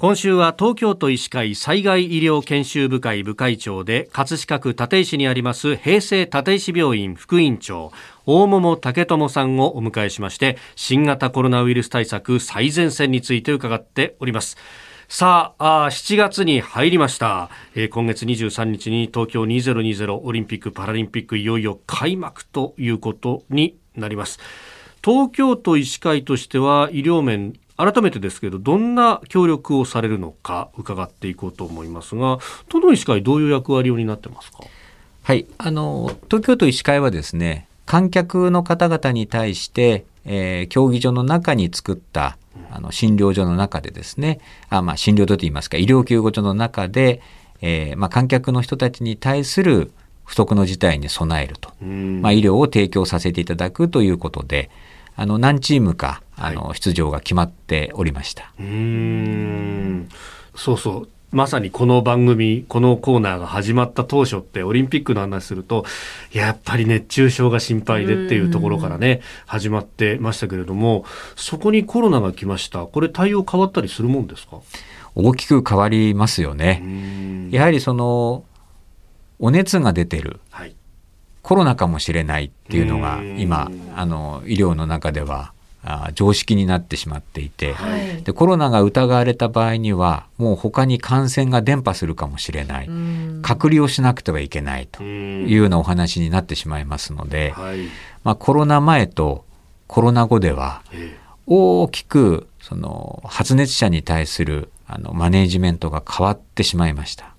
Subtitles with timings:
[0.00, 7.92] 今週は東京都医師会災害医療研修部会部会長で葛飾区立石にあります平成立石病院副院長
[8.24, 14.56] 大桃武智さんをお迎えしまして新型コロナウイルス対策最前線について伺っております。
[15.06, 24.40] さああ7月に入りました、えー、今月23日に東京2020オリンピック・パラリンピックいよいよ開幕ということになります。
[25.04, 32.38] 東京都医師会としては医療面改めてですけどどんな協力をされるのか伺っていこうと思いますが
[32.68, 34.64] 都の医師会どういう役割を担ってますか？
[35.22, 35.46] はい。
[35.58, 42.36] あの東京都医師会はですね観客の方々に対して、えー、競技場の中に作った
[42.70, 47.20] あの診療所の中でですねあ、まあ、診療所といいますか医療救護所の中で、
[47.60, 49.90] えーまあ、観客の人たちに対する
[50.24, 54.70] 不測の事態に備えると、まあ、医療を提供させていただくということで
[55.16, 58.52] あの何チームかあの、出場が決まっておりました。
[58.58, 60.08] うん
[60.54, 65.84] そうそうまさにこの番組、このコーナーが始まった当初ってオリンピックの話すると、
[66.32, 71.04] やっぱり熱中症が心配でっていうところからね、始まってましたけれども、
[71.36, 72.84] そこにコロナが来ました。
[72.84, 74.58] これ対応変わったりするもんですか？
[75.14, 77.48] 大きく変わりますよね。
[77.52, 78.42] やはりその、
[79.38, 80.40] お熱が出てる。
[80.50, 80.74] はい
[81.42, 92.90] コロナかもしれないっていうのが今あの医療の中ではあ常識になってしまっていて、はい、でコロナが疑われた場合にはもう他に感染が伝播するかもしれない。
[93.42, 97.86] 隔離をしなくてはいけないというようなお話になってしまいますので、はい、
[98.24, 99.44] まあ、コロナ前と
[99.86, 100.82] コロナ後では
[101.46, 107.30] 大きくその発熱者に対するあのマネージメントが変わってしまいました。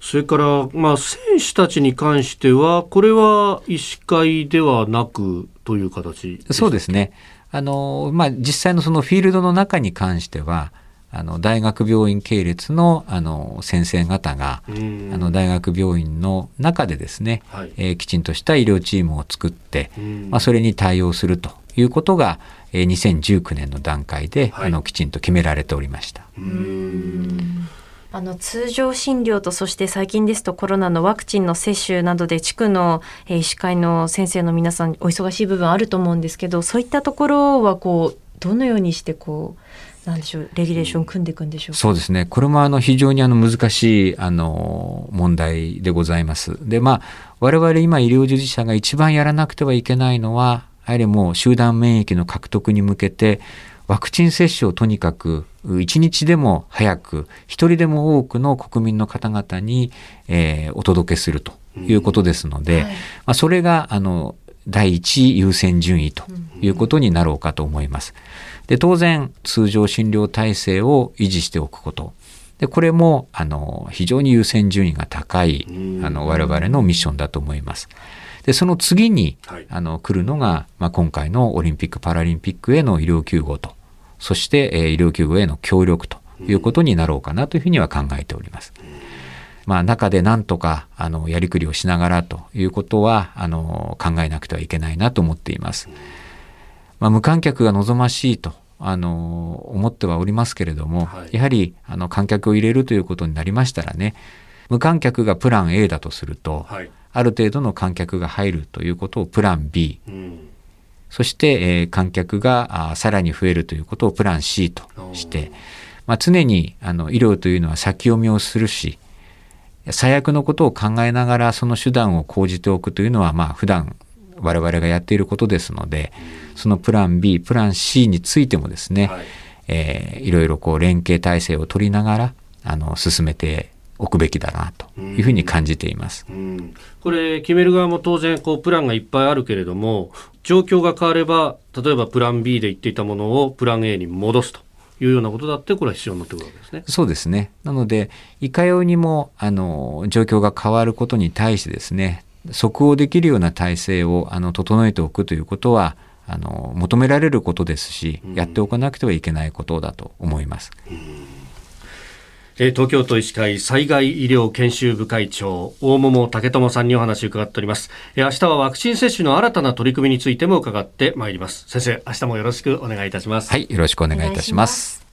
[0.00, 7.12] それから、まあ、選手たちに関しては、これは医師会ではなくという形そうですね。
[7.50, 10.72] あの、まあ、実際のそのフィールドの中に関しては、
[11.10, 19.90] あの大学病院系列のあの先生方があの大学病院の中でですね、はい、えー、きちんとした医療チームを作って、
[20.28, 22.38] まあ、それに対応するということが、
[22.72, 26.26] えー、2019年の段階で、はい、あのきちんと決められておりました。
[28.16, 39.54] あの通常診療とそして最近ですとコロナのワクチンの接種などで地区の医師会の先生の皆さんお忙しい部分あると思うんですけどそういったところはこうどのようにしてこ
[40.06, 46.56] うなんでしょうレギュレーション組んでいくんでしょうそうですねこれもあの非常にあの難しいあの問題でございます。
[46.66, 53.40] でまあ我々今医療従事者が一番やらなくてはいけないのはやはりもう集団免疫の獲得に向けて
[53.86, 55.44] ワクチン接種をとにかく
[55.80, 59.92] 一日でも早く一人でも多くの国民の方々に、
[60.28, 64.36] えー、お届けするということですので、はい、まあ、それがあの
[64.68, 66.24] 第一優先順位と
[66.60, 68.14] いうことになろうかと思います。
[68.66, 72.12] で当然通常診療体制を維持しておくこと。
[72.58, 75.66] でこれもあの非常に優先順位が高い
[76.02, 77.88] あの我々のミッションだと思います。
[78.46, 83.74] でその次に、はい、あの来るのが、まあ、今回のオリンピック・パラリンピックへの医療救護と。
[84.18, 88.72] そして、えー、医療救護への協力ということになろうかなというふうには考えております。
[89.66, 95.88] まあ、中でなんとかあのやりくりをしながらということはあの考えなくてはいけないなと思っています。
[97.00, 104.14] まあ、無観客が望ましいとあの思ってはおりますけれども、はい、やはりあの観客を入れるということになりましたらね
[104.68, 110.48] 無観客がプラン A だとすると、はい、ある程度の観客が入るということをプラン B、うん、
[111.08, 114.84] そして、えー、観客があさらに増えるということをプラン C と
[115.14, 115.50] して、
[116.06, 118.98] まあ、常にあの医療というのは先読みをするし
[119.90, 123.96] 最悪のことを考えながらその手段を講じておくというのはまあ普段
[124.38, 126.12] 我々がやっていることですので
[126.54, 129.24] そのプラン B プラン C についてもですね、はい。
[129.68, 136.26] えー、いろいろこう連携体制を取りながらあの進めておくべきだなというふうに感じています。
[137.00, 140.10] これ決める側も当然こうプランがいっぱいあるけれども
[140.42, 144.60] 状況が変われば例えばプラン B で言っていたものをプラン A に戻すと
[145.00, 146.84] いうようなことだってこれは必要になってくるわけですね。
[146.86, 147.50] そうですね。
[147.64, 148.10] なので
[148.40, 155.96] いかようにもあの状況が変わることに対してですね即応できるような体制をあの整えておくということは
[156.28, 160.70] あの求められることですし、やっておかなくてはいけないことだと思います。
[162.56, 167.90] 東京都医師会災害医療研修部会長大桃武智さんにお話を伺っております。
[168.16, 171.68] 明日はワクチン接種の新たな取り組みについても伺ってまいります。
[171.68, 173.50] 先生明日もよろしくお願いいたします。
[173.50, 175.05] はいよろしくお願いいたします。